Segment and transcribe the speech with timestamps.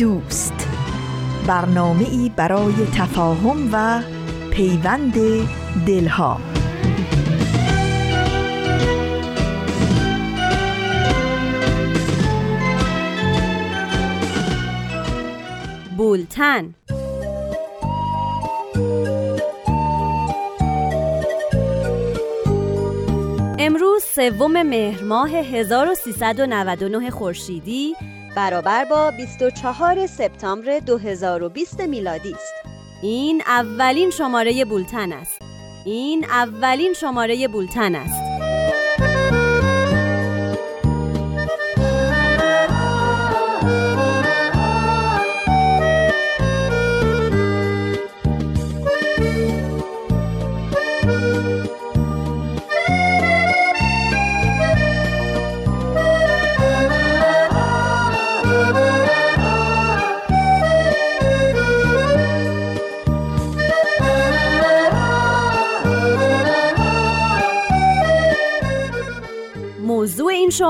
[0.00, 0.68] دوست.
[1.46, 4.02] برنامه ای برای تفاهم و
[4.50, 5.14] پیوند
[5.86, 6.40] دلها.
[15.96, 16.74] بولتن.
[23.58, 27.94] امروز سوم مهر ماه 1399 خورشیدی.
[28.36, 32.54] برابر با 24 سپتامبر 2020 میلادی است.
[33.02, 35.42] این اولین شماره بولتن است.
[35.84, 38.30] این اولین شماره بولتن است.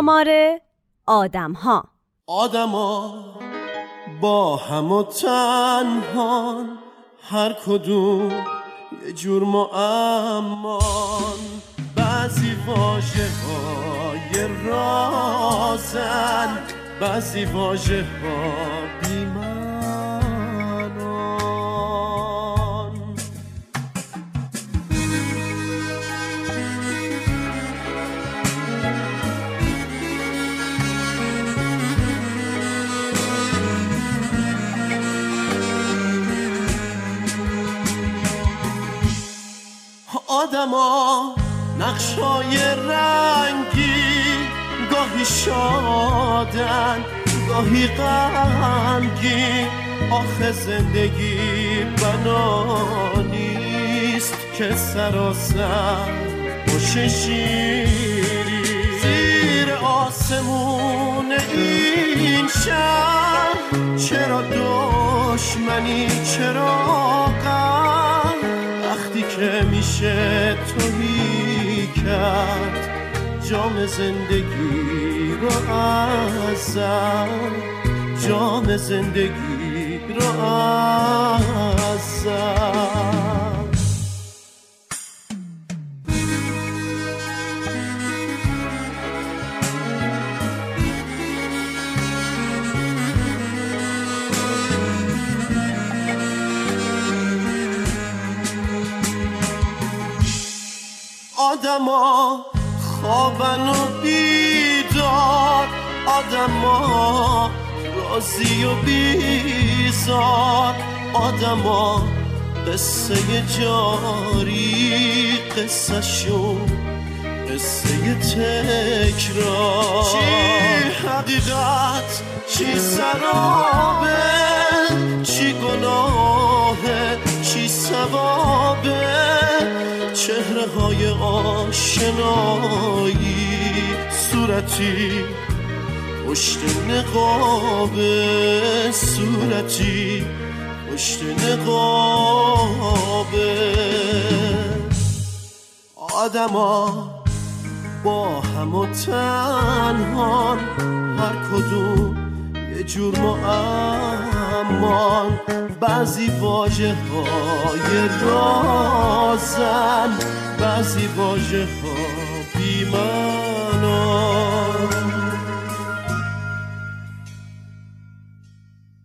[0.01, 0.61] شماره
[1.07, 1.85] آدم ها
[2.27, 3.25] آدم ها
[4.21, 6.79] با هم و تنهان
[7.23, 8.33] هر کدوم
[9.07, 10.81] یه جور معمان.
[11.97, 16.59] بعضی واجه های رازن
[17.01, 18.71] بعضی واجه ها
[40.51, 41.35] آدما
[41.79, 44.15] نقشای رنگی
[44.91, 47.05] گاهی شادن
[47.49, 49.69] گاهی غمگین
[50.11, 52.67] آخه زندگی بنا
[53.23, 56.09] نیست که سراسر
[56.67, 58.35] باشه شیری.
[59.03, 63.57] زیر آسمون این شهر
[63.97, 67.01] چرا دشمنی چرا
[67.43, 67.80] میشه
[70.01, 72.91] توهی کرد
[73.51, 77.29] جام زندگی رو ازم.
[78.29, 80.45] جام زندگی رو
[81.85, 82.80] ازم.
[101.71, 102.47] آدما
[102.81, 105.69] خوابن و بیدار.
[106.07, 107.51] آدما
[107.97, 110.75] رازی و بیزار.
[111.13, 112.03] آدما
[112.67, 116.71] قصه جاری قصه شون
[117.51, 120.05] قصه تکرار.
[120.13, 120.19] چی
[121.09, 124.17] حقیقت؟ چی سرابه؟
[125.23, 129.10] چی گناهه؟ چی سوابه
[130.27, 132.11] چهره های آشنایی
[134.11, 135.25] صورتی
[136.29, 136.59] پشت
[136.89, 140.27] نقابه صورتی
[140.93, 142.15] پشت نقابه
[145.97, 147.11] آدما
[148.05, 150.59] با هم و تنهان
[151.19, 152.17] هر کدوم
[152.77, 154.61] یه جور معمان
[155.81, 160.19] بعضی واجه های رازن
[160.61, 162.21] بعضی واجه ها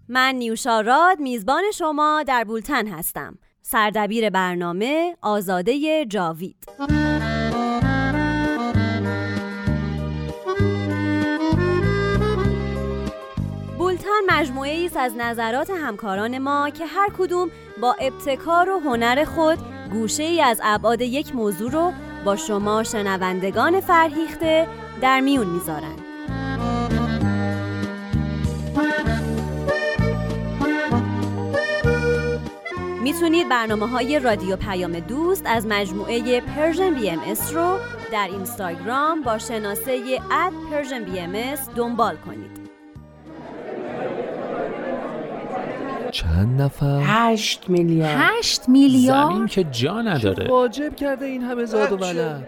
[0.10, 3.38] من نیوشاراد میزبان شما در بولتن هستم.
[3.62, 6.66] سردبیر برنامه آزاده جاوید.
[14.16, 17.52] چند مجموعه ای از نظرات همکاران ما که هر کدوم
[17.82, 19.60] با ابتکار و هنر خود
[19.92, 21.94] گوشه ای از ابعاد یک موضوع رو
[22.26, 24.68] با شما شنوندگان فرهیخته
[25.02, 26.02] در میون می‌ذارند.
[33.04, 37.78] می‌تونید برنامه های رادیو پیام دوست از مجموعه Persian BMS رو
[38.12, 42.65] در اینستاگرام با شناسه at Persian BMS دنبال کنید.
[46.16, 50.48] چند نفر؟ هشت میلیارد هشت میلیارد زمین که جا نداره.
[50.48, 52.48] واجب کرده این همه زاد و ولد؟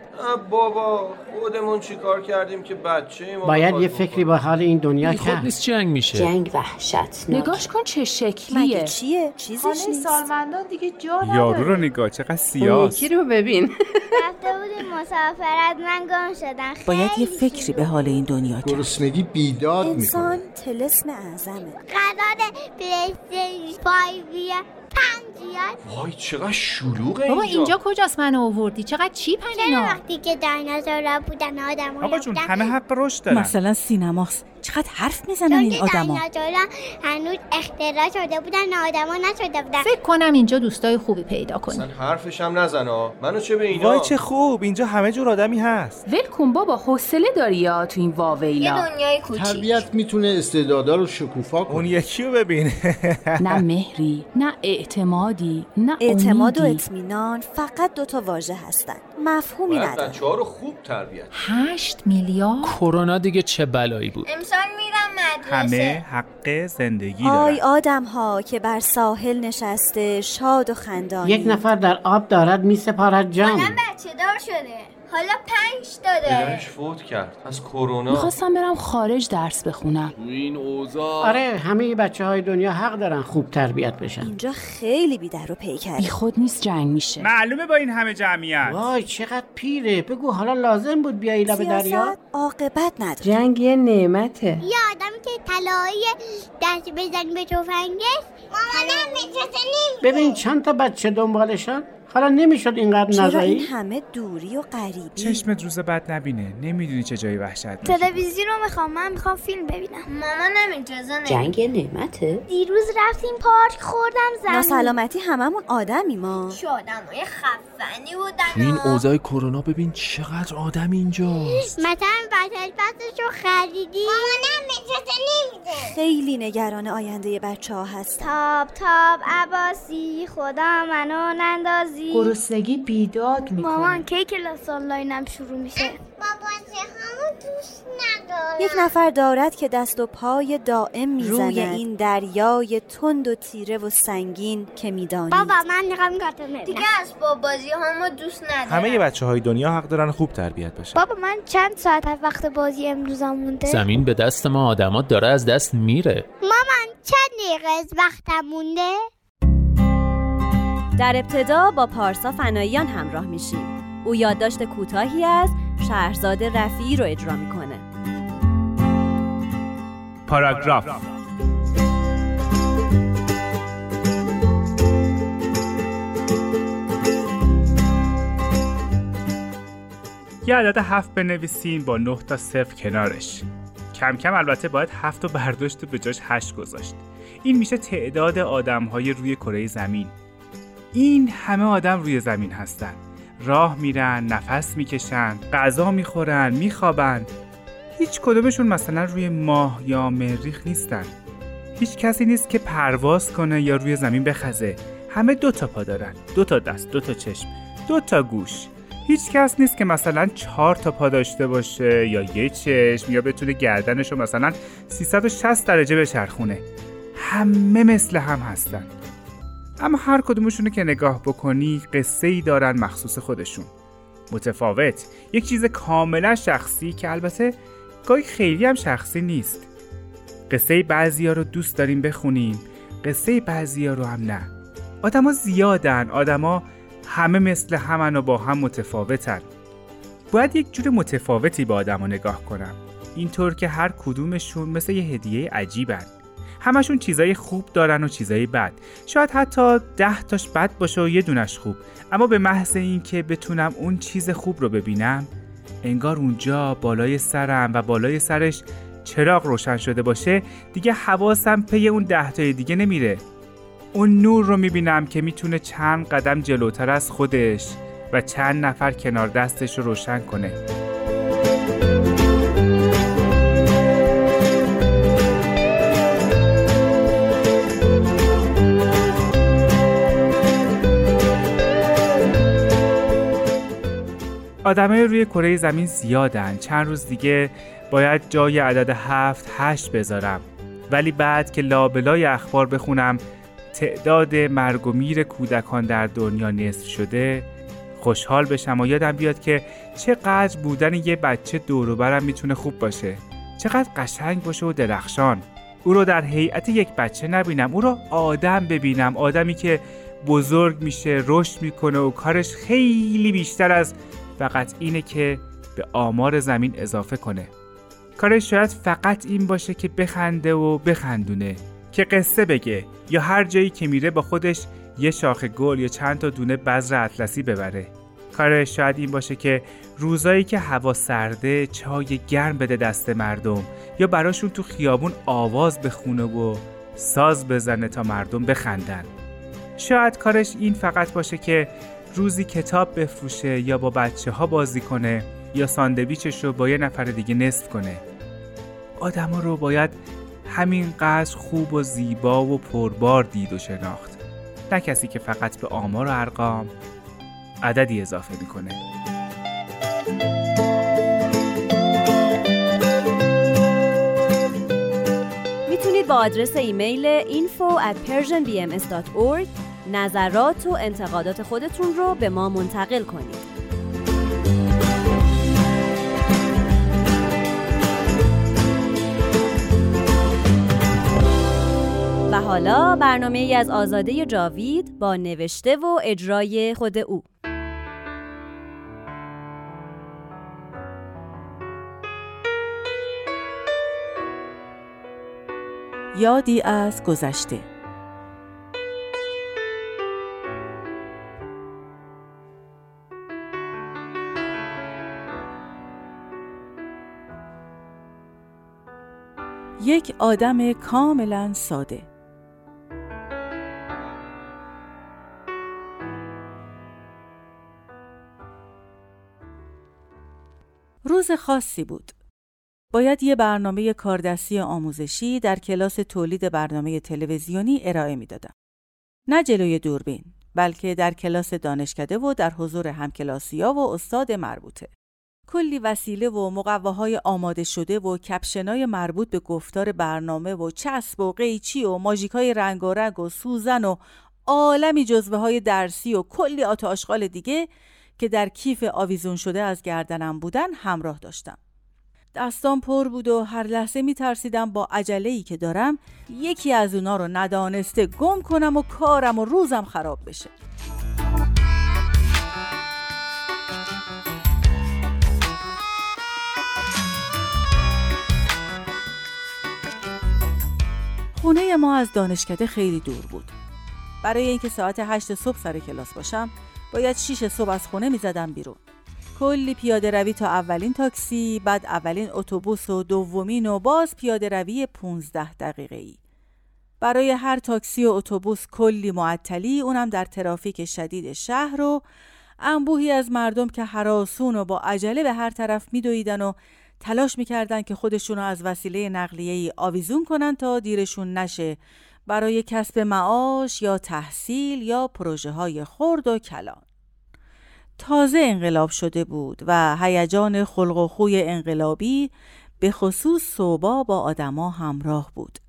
[0.49, 1.09] بابا
[1.41, 5.27] خودمون چیکار کردیم که بچه ما باید یه فکری؟ با حال این دنیا بی خود
[5.27, 5.43] کرد.
[5.43, 6.17] نیست جنگ میشه.
[6.17, 10.03] جنگ وحشت نگاش کن چه مگه شکلیه چیه؟ چیزیش خانه نیست.
[10.07, 13.63] سالمندان دیگه جا یارو رو نگاه چقدر سیاست یکی رو ببین.
[13.63, 18.69] رفته بودیم مسافرت من گم شدن باید یه فکری به حال این دنیا کرد.
[18.69, 19.99] گرسنگی بیداد می‌کنه.
[19.99, 21.55] انسان تلسم اعظمه.
[21.55, 24.53] قرار پلیستیشن 5 بیه
[24.89, 27.79] پنج بیاد وای چقدر شلوغه بابا اینجا.
[27.83, 32.65] کجاست منو آوردی؟ چقدر چیپن چرا اینا وقتی که دینازورا بودن آدم آقا جون همه
[32.65, 33.37] حق رشد دارن.
[33.37, 34.45] مثلا سینماست.
[34.67, 36.19] چقدر حرف می‌زنن این آدما؟
[37.03, 39.81] هنوز اختراع شده بودن آدما نشده بودن.
[39.83, 42.87] فکر کنم اینجا دوستای خوبی پیدا کنی اصلا حرفش هم نزن
[43.21, 46.05] منو چه به اینا؟ وای چه خوب اینجا همه جور آدمی هست.
[46.07, 49.43] ول کن بابا حوصله داری یا تو این واویلا؟ دنیای کوچیک.
[49.43, 51.89] تربیت می‌تونه استعدادا رو شکوفا اون کنه.
[51.89, 52.71] یکی رو ببین
[53.41, 56.63] نه مهری نه اعتمادی نه اعتماد و.
[56.65, 58.95] اطمینان فقط دوتا واژه هستن.
[59.25, 61.25] مفهومی نداره بچه ها رو خوب تربیت.
[61.31, 65.77] هشت میلیارد؟ کرونا دیگه چه بلایی بود؟ امسال میرم مدرسه.
[65.77, 67.59] همه حق زندگی دارن.
[67.63, 71.31] آدم ها که بر ساحل نشسته شاد و خندانی.
[71.31, 73.59] یک نفر در آب دارد میسپارد جان.
[73.59, 74.96] بچه دار شده.
[75.11, 76.45] حالا پنج داده.
[76.45, 77.37] پدرش فوت کرد.
[77.45, 78.11] از کرونا.
[78.11, 80.13] می‌خواستم برم خارج درس بخونم.
[80.25, 81.27] این اوضاع.
[81.27, 84.21] آره همه بچه های دنیا حق دارن خوب تربیت بشن.
[84.21, 87.21] اینجا خیلی بی در و بی پیکره خود نیست جنگ میشه.
[87.21, 88.69] معلومه با این همه جمعیت.
[88.73, 90.01] وای چقدر پیره.
[90.01, 93.21] بگو حالا لازم بود بیایی لب دریا؟ عاقبت نداره.
[93.21, 94.47] جنگ یه نعمته.
[94.47, 96.03] یه آدمی که طلایی
[96.61, 99.07] دست بزنی به تفنگش مامانم
[100.03, 101.83] ببین چند تا بچه دنبالشن؟
[102.13, 106.53] حالا نمی‌شد اینقدر چرا نزایی؟ این همه دوری و غریبی؟ چشمت روز بد نبینه.
[106.61, 107.97] نمی‌دونی چه جایی وحشت میشه.
[107.97, 108.91] تلویزیون رو می‌خوام.
[108.91, 110.01] من می‌خوام فیلم ببینم.
[110.07, 112.39] مامانم اجازه نمیده جنگ نعمته.
[112.47, 114.55] دیروز رفتیم پارک خوردم زمین.
[114.55, 116.49] ناسلامتی هممون آدمی ما.
[116.49, 121.93] چه آدمای خفنی بودن این اوضاع کرونا ببین چقدر آدم اینجاست مثلا
[122.77, 124.05] بسش رو خریدی.
[124.05, 125.95] مامانم اجازه نمیده.
[125.95, 128.25] خیلی نگران آینده بچه ها هستن.
[128.25, 130.27] تاب تاب عباسی.
[130.35, 131.96] خدا منو نندازی.
[132.13, 136.47] گرسنگی بیداد مامان می‌کنه کی کلاس آنلاینم شروع میشه؟ بابا
[137.33, 138.61] دوست ندارم.
[138.61, 141.41] یک نفر دارد که دست و پای دائم می‌زند.
[141.41, 145.31] روی این دریای تند و تیره و سنگین که می‌دانید.
[145.31, 145.83] بابا من
[146.39, 148.67] ببینم دیگه اسباب بازی همو دوست ندارم.
[148.69, 152.45] همه بچه های دنیا حق دارن خوب تربیت بشن بابا من چند ساعت از وقت
[152.45, 156.25] بازی امروزم مونده؟ زمین به دست ما آدما داره از دست میره.
[156.41, 158.91] مامان چند دقیقه از وقتم مونده؟
[160.97, 163.65] در ابتدا با پارسا فناییان همراه میشیم.
[164.05, 165.49] او یادداشت کوتاهی از
[165.87, 167.79] شهرزاد رفیعی رو اجرا می‌کنه.
[170.27, 170.85] پاراگراف.
[180.47, 183.43] یه عدد هفت بنویسیم با نه تا صفر کنارش.
[183.95, 186.95] کم کم البته باید هفت رو برداشت و به جاش هشت گذاشت.
[187.43, 190.07] این میشه تعداد آدم های روی کره زمین.
[190.93, 192.93] این همه آدم روی زمین هستن.
[193.45, 197.25] راه میرن نفس می‌کشن غذا می‌خورن میخوابن.
[197.99, 201.05] هیچ کدومشون مثلا روی ماه یا مریخ نیستن.
[201.79, 204.75] هیچ کسی نیست که پرواز کنه یا روی زمین بخزه.
[205.09, 206.13] همه دو تا پا دارن.
[206.35, 207.47] دو تا دست دو تا چشم
[207.87, 208.67] دو تا گوش.
[209.07, 213.53] هیچ کس نیست که مثلا چهار تا پا داشته باشه یا یه چشم یا بتونه
[213.53, 214.51] گردنش رو مثلا
[214.87, 216.59] 360 درجه بچرخونه.
[217.15, 218.83] همه مثل هم هستن.
[219.79, 223.65] اما هر کدومشون که نگاه بکنی قصه ای دارن مخصوص خودشون.
[224.31, 225.05] متفاوت.
[225.33, 227.53] یک چیز کاملا شخصی که البته
[228.05, 229.67] گاهی خیلی هم شخصی نیست.
[230.51, 232.59] قصه بعضی ها رو دوست داریم بخونیم
[233.05, 234.41] قصه بعضی ها رو هم نه.
[235.01, 236.63] آدما زیادن آدما
[237.07, 239.41] همه مثل همن و با هم متفاوتن.
[240.31, 242.75] باید یک جور متفاوتی به آدما نگاه کنم.
[243.15, 246.05] اینطور که هر کدومشون مثل یه هدیه عجیبن.
[246.67, 248.71] همشون چیزای خوب دارن و چیزای بد.
[249.05, 251.75] شاید حتی ده تاش بد باشه و یه دونش خوب.
[252.11, 255.27] اما به محض اینکه بتونم اون چیز خوب رو ببینم
[255.83, 258.63] انگار اونجا بالای سرم و بالای سرش
[259.03, 260.41] چراغ روشن شده باشه
[260.73, 263.17] دیگه حواسم پی اون ده تای دیگه نمیره.
[263.93, 267.67] اون نور رو می‌بینم که می‌تونه چند قدم جلوتر از خودش
[268.13, 270.51] و چند نفر کنار دستش رو روشن کنه.
[284.67, 286.57] آدمای روی کره زمین زیادن.
[286.57, 287.49] چند روز دیگه
[287.91, 290.41] باید جای عدد هفت هشت بذارم.
[290.91, 293.17] ولی بعد که لابلای اخبار بخونم
[293.73, 297.43] تعداد مرگ و میر کودکان در دنیا نصف شده
[297.99, 299.61] خوشحال بشم و یادم بیاد که
[299.97, 303.15] چقدر بودن یه بچه دوروبرم می‌تونه خوب باشه.
[303.63, 305.41] چقدر قشنگ باشه و درخشان.
[305.83, 309.17] او رو در هیئت یک بچه نبینم او رو آدم ببینم.
[309.17, 309.79] آدمی که
[310.27, 313.93] بزرگ میشه رشد می‌کنه و کارش خیلی بیشتر از
[314.39, 315.39] فقط اینه که
[315.75, 317.47] به آمار زمین اضافه کنه.
[318.17, 321.55] کارش شاید فقط این باشه که بخنده و بخندونه
[321.91, 324.65] که قصه بگه یا هر جایی که میره با خودش
[324.97, 327.87] یه شاخه گل یا چند تا دونه بذر اطلسی ببره.
[328.37, 329.61] کارش شاید این باشه که
[329.97, 333.63] روزایی که هوا سرده چای گرم بده دست مردم
[333.99, 336.55] یا براشون تو خیابون آواز بخونه و
[336.95, 339.03] ساز بزنه تا مردم بخندن.
[339.77, 341.67] شاید کارش این فقط باشه که
[342.17, 345.23] روزی کتاب بفروشه یا با بچه ها بازی کنه
[345.55, 347.97] یا ساندویچش رو با یه نفر دیگه نصف کنه.
[348.99, 349.89] آدم رو باید
[350.49, 354.17] همینقدر خوب و زیبا و پربار دید و شناخت.
[354.71, 356.69] نه کسی که فقط به آمار و ارقام
[357.63, 358.71] عددی اضافه می‌کنه.
[365.69, 373.03] می‌تونید با آدرس ایمیل info at persianbms.org نظرات و انتقادات خودتون رو به ما منتقل
[373.03, 373.57] کنید.
[382.31, 387.23] و حالا برنامه ای از آزاده جاوید با نوشته و اجرای خود او.
[396.17, 397.76] یادی از گذشته.
[409.87, 412.01] یک آدم کاملا ساده
[421.03, 422.11] روز خاصی بود.
[422.93, 428.53] باید یه برنامه کاردستی آموزشی در کلاس تولید برنامه تلویزیونی ارائه می‌دادم.
[429.27, 430.23] نه جلوی دوربین،
[430.55, 434.89] بلکه در کلاس دانشکده و در حضور همکلاسیا و استاد مربوطه.
[435.47, 441.31] کلی وسیله و مقواهای آماده شده و کپشنای مربوط به گفتار برنامه و چسب و
[441.31, 443.95] قیچی و ماژیکای رنگارنگ و سوزن و
[444.47, 447.67] عالمی جزوه های درسی و کلی آت آشغال دیگه
[448.19, 451.57] که در کیف آویزون شده از گردنم بودن همراه داشتم.
[452.35, 455.99] دستان پر بود و هر لحظه می ترسیدم با عجله که دارم
[456.29, 460.49] یکی از اونا رو ندانسته گم کنم و کارم و روزم خراب بشه.
[471.41, 473.51] خونه ما از دانشکده خیلی دور بود.
[474.23, 476.49] برای اینکه ساعت هشت صبح سر کلاس باشم
[476.93, 478.75] باید شیش صبح از خونه می زدم بیرون.
[479.39, 484.87] کلی پیاده روی تا اولین تاکسی بعد اولین اتوبوس و دومین و باز پیاده روی
[484.93, 486.17] 15 دقیقه ای.
[486.99, 492.01] برای هر تاکسی و اتوبوس کلی معطلی اونم در ترافیک شدید شهر و
[492.59, 496.53] انبوهی از مردم که حراسون و با عجله به هر طرف میدویدن و
[496.99, 501.77] تلاش می‌کردن که خودشونو از وسیله نقلیه‌ای آویزون کنن تا دیرشون نشه
[502.27, 506.81] برای کسب معاش یا تحصیل یا پروژه های خرد و کلان.
[507.97, 512.31] تازه انقلاب شده بود و هیجان خلق و خوی انقلابی
[512.79, 515.59] به خصوص صوبا با آدما همراه بود.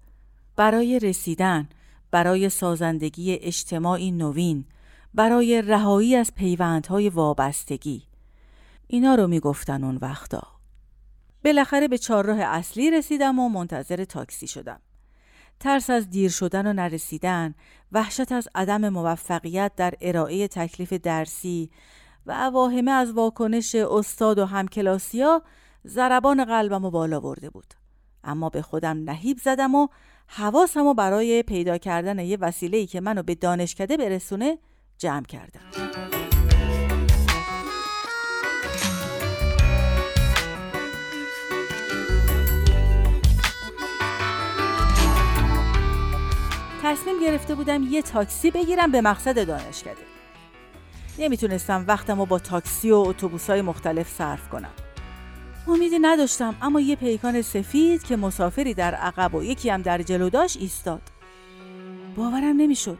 [0.57, 1.69] برای رسیدن،
[2.11, 4.65] برای سازندگی اجتماعی نوین،
[5.15, 8.03] برای رهایی از پیوندهای وابستگی.
[8.87, 10.58] اینا رو می‌گفتن اون وقتا.
[11.45, 14.81] بالاخره به چهارراه اصلی رسیدم و منتظر تاکسی شدم.
[15.61, 17.55] ترس از دیر شدن و نرسیدن،
[17.93, 21.71] وحشت از عدم موفقیت در ارائه تکلیف درسی
[22.27, 25.43] و اواهمه از واکنش استاد و همکلاسیا
[25.87, 27.75] ضربان قلبم و بالا برده بود.
[28.25, 29.89] اما به خودم نهیب زدم و
[30.27, 34.59] حواسم و برای پیدا کردن یه وسیله‌ای که منو به دانشکده برسونه
[34.99, 36.18] جمع کردم.
[46.89, 50.03] تصمیم گرفته بودم یه تاکسی بگیرم به مقصد دانشکده.
[51.19, 54.71] نمی‌تونستم وقتم رو با تاکسی و اتوبوس‌های مختلف صرف کنم.
[55.67, 60.31] امیدی نداشتم اما یه پیکان سفید که مسافری در عقب و یکی هم در جلو
[60.31, 61.03] داشت ایستاد.
[62.17, 62.99] باورم نمی‌شد.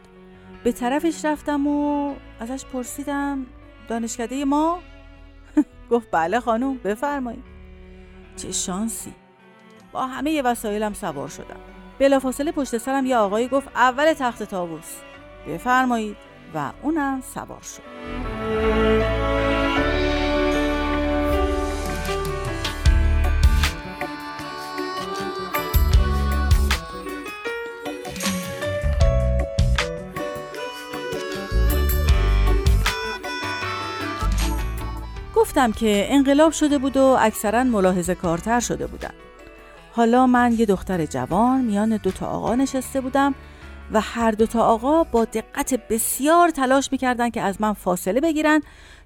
[0.63, 3.45] به طرفش رفتم و ازش پرسیدم
[3.87, 4.79] دانشکده ما؟
[5.91, 7.43] گفت بله خانم بفرمایید
[8.35, 9.13] چه شانسی
[9.91, 14.95] با همه وسایلم سوار شدم بلافاصله پشت سرم یه آقایی گفت اول تخت تابوس
[15.47, 16.29] بفرمایید.
[16.55, 17.81] و اونم سوار شد.
[35.35, 39.28] گفتم که انقلاب شده بود و اکثرا ملاحظه کارتر شده بودن.
[39.99, 43.35] حالا من یه دختر جوان میان دو تا آقا نشسته بودم
[43.91, 48.61] و هر دو تا آقا با دقت بسیار تلاش می‌کردن که از من فاصله بگیرن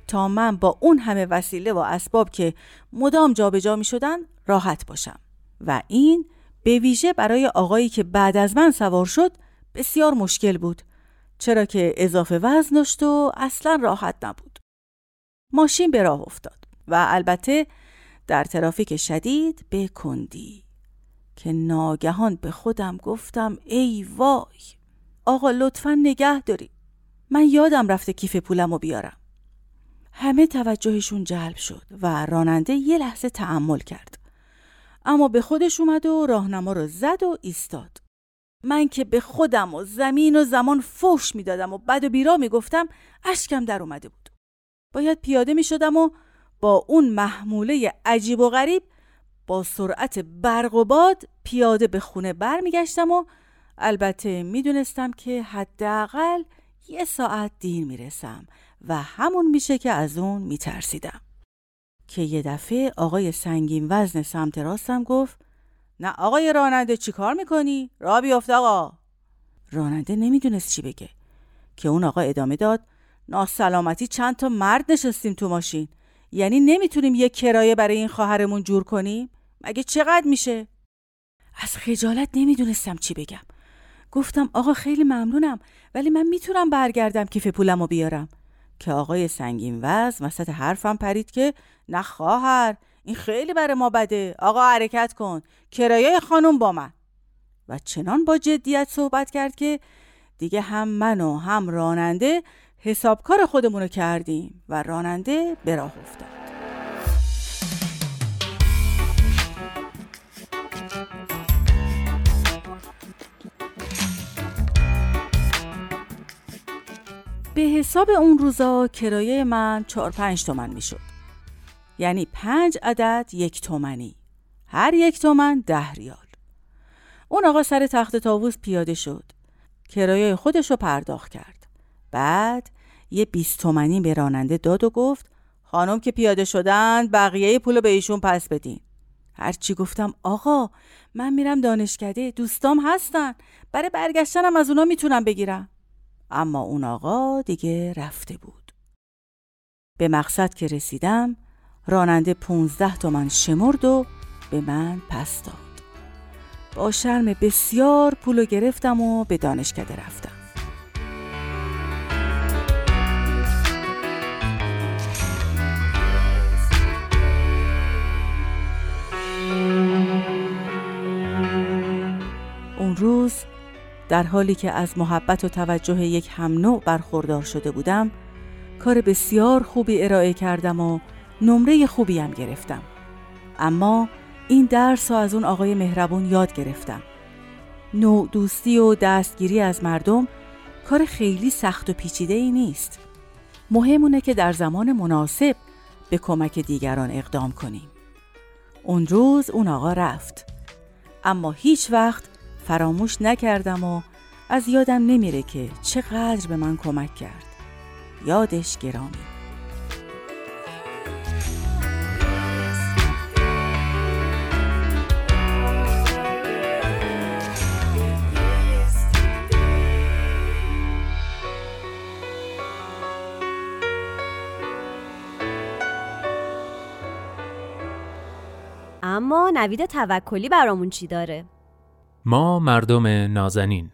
[0.08, 2.54] تا من با اون همه وسیله و اسباب که
[2.94, 5.20] مدام جابجا شدن راحت باشم.
[5.62, 6.26] و این
[6.64, 9.32] به ویژه برای آقایی که بعد از من سوار شد
[9.76, 10.82] بسیار مشکل بود
[11.40, 14.60] چرا که اضافه وزن داشت و اصلا راحت نبود.
[15.54, 17.68] ماشین به راه افتاد و البته
[18.28, 20.63] در ترافیک شدید به کندی.
[21.36, 24.62] که ناگهان به خودم گفتم ای وای
[25.26, 26.70] آقا لطفا نگه داری.
[27.30, 29.18] من یادم رفته کیف پولم رو بیارم.
[30.12, 34.20] همه توجهشون جلب شد و راننده یه لحظه تحمل کرد.
[35.06, 37.98] اما به خودش اومد و راهنما رو زد و ایستاد.
[38.64, 42.88] من که به خودم و زمین و زمان فوش می‌دادم و بد و بیرا می‌گفتم
[43.24, 44.30] اشکم در اومده بود.
[44.94, 46.10] باید پیاده می شدم و
[46.60, 48.84] با اون محموله عجیب و غریب
[49.48, 53.26] با سرعت برق و باد پیاده به خونه برمیگشتم و
[53.78, 56.44] البته می‌دونستم که حداقل
[56.88, 58.46] یه ساعت دیر می‌رسم
[58.88, 61.22] و همون میشه که از اون میترسیدم.
[62.08, 65.46] که یه دفعه آقای سنگین وزن سمت راستم گفت
[66.00, 68.98] نه آقای راننده چی کار می‌کنی؟ را بیافت آقا.
[69.72, 71.10] راننده نمی‌دونست چی بگه.
[71.78, 72.80] که اون آقا ادامه داد
[73.30, 75.88] ناسلامتی چند تا مرد نشستیم تو ماشین.
[76.34, 79.30] یعنی نمی‌تونیم یه کرایه برای این خواهرمون جور کنیم؟
[79.62, 80.68] مگه چقدر میشه؟
[81.62, 83.42] از خجالت نمی‌دونستم چی بگم.
[84.12, 85.60] گفتم آقا خیلی ممنونم
[85.96, 88.30] ولی من می‌تونم برگردم کیف پولمو بیارم.
[88.80, 91.54] که آقای سنگین وز وسط حرفم پرید که
[91.90, 94.36] نه خواهر این خیلی برای ما بده.
[94.40, 95.42] آقا حرکت کن.
[95.72, 96.94] کرایه خانم با من.
[97.70, 99.80] و چنان با جدیت صحبت کرد که
[100.38, 102.44] دیگه هم من و هم راننده
[102.86, 106.28] حسابکار خودمونو کردیم و راننده به راه افتاد.
[117.56, 121.00] به حساب اون روزا کرایه من چهار پنج تومن می‌شد.
[121.98, 124.16] یعنی پنج عدد یک تومنی.
[124.68, 126.18] هر یک تومن ده ریال.
[127.30, 129.24] اون آقا سر تخت تاووس پیاده شد.
[129.90, 131.63] کرایه خودش رو پرداخت کرد.
[132.14, 132.70] بعد
[133.12, 135.26] یه بیست تومنی به راننده داد و گفت
[135.64, 138.80] خانم که پیاده شدن بقیه پولو به ایشون پس بدین.
[139.34, 140.70] هرچی گفتم آقا
[141.14, 143.34] من میرم دانشکده دوستام هستن.
[143.72, 145.70] برای برگشتنم از اونا می‌تونم بگیرم.
[146.32, 148.72] اما اون آقا دیگه رفته بود.
[149.98, 151.36] به مقصد که رسیدم
[151.88, 154.06] راننده پونزده تومن شمرد و
[154.52, 155.56] به من پس داد.
[156.76, 160.43] با شرم بسیار پولو گرفتم و به دانشکده رفتم.
[172.94, 173.34] اون روز
[174.10, 178.12] در حالی که از محبت و توجه یک هم نوع برخوردار شده بودم
[178.80, 181.00] کار بسیار خوبی ارائه کردم و
[181.42, 182.82] نمره خوبی هم گرفتم.
[183.60, 184.10] اما
[184.48, 187.02] این درس رو از اون آقای مهربون یاد گرفتم.
[187.94, 190.28] نوع دوستی و دستگیری از مردم
[190.90, 193.00] کار خیلی سخت و پیچیده ای نیست
[193.72, 195.56] مهمونه که در زمان مناسب
[196.10, 197.92] به کمک دیگران اقدام کنیم.
[198.84, 200.46] اون روز اون آقا رفت.
[201.24, 202.33] اما هیچ وقت
[202.68, 204.02] فراموش نکردم و
[204.50, 207.46] از یادم نمیره که چقدر به من کمک کرد
[208.26, 209.34] یادش گرامی
[229.04, 231.46] اما نوید توکلی برامون چی داره؟
[232.26, 233.90] ما مردم نازنین.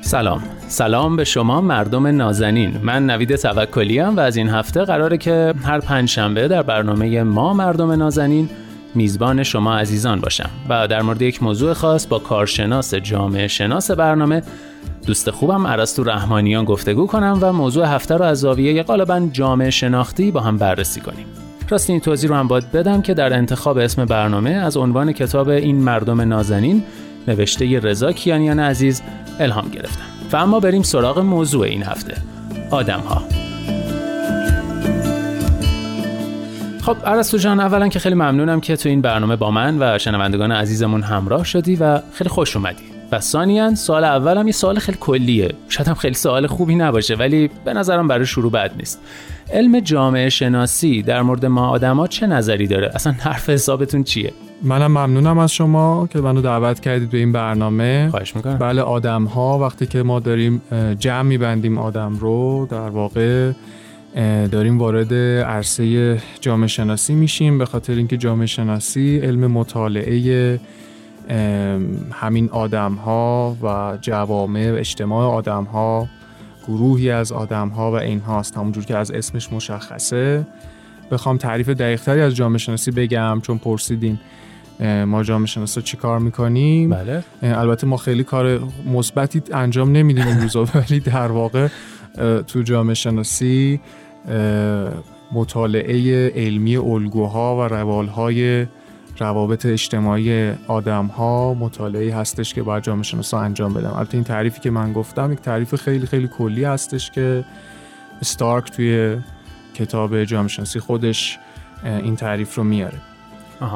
[0.00, 0.42] سلام.
[0.68, 2.80] سلام به شما مردم نازنین.
[2.82, 7.52] من نوید توکلی و از این هفته قراره که هر پنج شنبه در برنامه ما
[7.54, 8.48] مردم نازنین
[8.94, 14.42] میزبان شما عزیزان باشم و در مورد یک موضوع خاص با کارشناس جامعه شناس برنامه
[15.06, 20.30] دوست خوبم عرستو رحمانیان گفتگو کنم و موضوع هفته رو از زاویه غالبا جامعه شناختی
[20.30, 21.26] با هم بررسی کنیم.
[21.68, 25.48] راست این توضیح رو هم باید بدم که در انتخاب اسم برنامه از عنوان کتاب
[25.48, 26.82] این مردم نازنین
[27.28, 29.02] نوشته رضا کیانیان عزیز
[29.40, 32.16] الهام گرفتم و اما بریم سراغ موضوع این هفته.
[32.70, 33.22] آدم ها
[36.82, 40.52] خب عرستو جان اولا که خیلی ممنونم که تو این برنامه با من و شنوندگان
[40.52, 42.91] عزیزمون همراه شدی و خیلی خوش اومدی.
[43.12, 45.54] و ثانیا سوال اولم یه سوال خیلی کلیه.
[45.68, 49.00] شاید هم خیلی سوال خوبی نباشه ولی به نظرم برای شروع بد نیست.
[49.52, 54.86] علم جامعه شناسی در مورد ما آدما چه نظری داره؟ اصلا حرف حسابتون چیه؟ منم
[54.86, 58.08] ممنونم از شما که منو دعوت کردید به این برنامه.
[58.10, 58.58] خواهش می‌کنم.
[58.58, 60.62] بله آدم ها وقتی که ما داریم
[60.98, 63.52] جمع میبندیم آدم رو در واقع
[64.52, 67.58] داریم وارد عرصه جامعه شناسی میشیم.
[67.58, 70.60] به خاطر اینکه جامعه شناسی علم مطالعه
[72.12, 76.08] همین آدم ها و جوامع و اجتماع آدم ها
[76.66, 80.46] گروهی از آدم ها و این هاست همونجور که از اسمش مشخصه.
[81.10, 84.18] بخوام تعریف دقیقتری از جامعه شناسی بگم چون پرسیدین
[85.06, 87.24] ما جامعه شناسا چی کار می‌کنیم؟ بله.
[87.42, 88.60] البته ما خیلی کار
[88.92, 91.68] مثبتی انجام نمیدیم این روزا ولی در واقع
[92.46, 93.80] تو جامعه شناسی
[95.32, 98.66] مطالعه علمی الگوها و روالهای
[99.18, 104.60] روابط اجتماعی آدم ها مطالعه هستش که باید جامعه شناسا انجام بدم البته این تعریفی
[104.60, 107.44] که من گفتم یک تعریف خیلی خیلی کلی هستش که
[108.22, 109.16] ستارک توی
[109.74, 111.38] کتاب جامعه شناسی خودش
[111.84, 112.98] این تعریف رو میاره.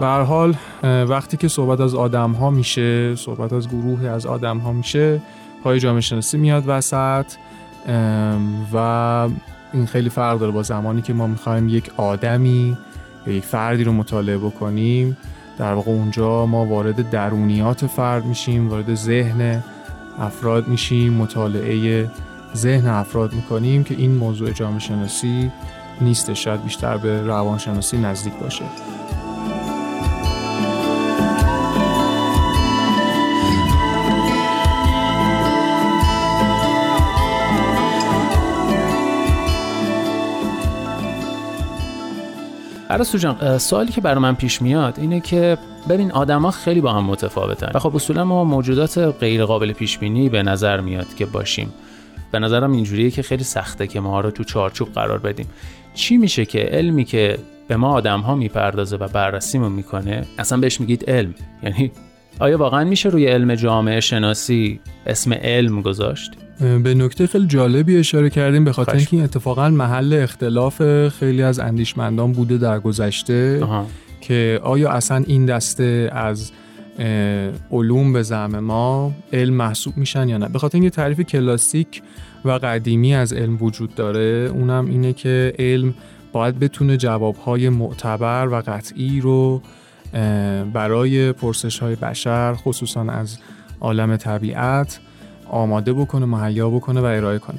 [0.00, 4.58] به هر حال وقتی که صحبت از آدم ها میشه صحبت از گروهی از آدم
[4.58, 5.20] ها میشه
[5.64, 7.26] پای جامعه شناسی میاد وسط
[8.72, 8.76] و
[9.72, 12.76] این خیلی فرق داره با زمانی که ما می‌خوایم یک آدمی
[13.26, 15.16] یا یک فردی رو مطالعه بکنیم.
[15.58, 19.62] در واقع اونجا ما وارد درونیات فرد میشیم وارد ذهن
[20.18, 22.10] افراد میشیم مطالعه
[22.56, 25.50] ذهن افراد می‌کنیم که این موضوع جامعه شناسی
[26.00, 26.44] نیستش.
[26.44, 28.64] شاید بیشتر به روانشناسی نزدیک باشه.
[42.96, 47.04] عرستو جان سوالی که برای من پیش میاد اینه که ببین آدما خیلی با هم
[47.04, 51.72] متفاوتن و خب اصولا ما موجودات غیر قابل پیش بینی به نظر میاد که باشیم.
[52.32, 55.46] به نظرم اینجوریه که خیلی سخته که ما رو تو چارچوب قرار بدیم.
[55.94, 60.80] چی میشه که علمی که به ما آدم ها می‌پردازه و بررسیمون می‌کنه اصلا بهش
[60.80, 61.34] میگید علم.
[61.62, 61.92] یعنی
[62.40, 68.30] آیا واقعا میشه روی علم جامعه شناسی اسم علم گذاشت؟ به نکته خیلی جالبی اشاره
[68.30, 73.62] کردیم به خاطر اینکه این اتفاقا محل اختلاف خیلی از اندیشمندان بوده در گذشته
[74.20, 76.52] که آیا اصلا این دسته از
[77.70, 82.02] علوم به زعم ما علم محسوب میشن یا نه؟ به خاطر اینکه تعریف کلاسیک
[82.44, 85.94] و قدیمی از علم وجود داره اونم اینه که علم
[86.32, 89.62] باید بتونه جوابهای معتبر و قطعی رو
[90.72, 93.38] برای پرسش های بشر خصوصا از
[93.80, 95.00] عالم طبیعت
[95.50, 97.58] آماده بکنه مهیا بکنه و ارائه کنه.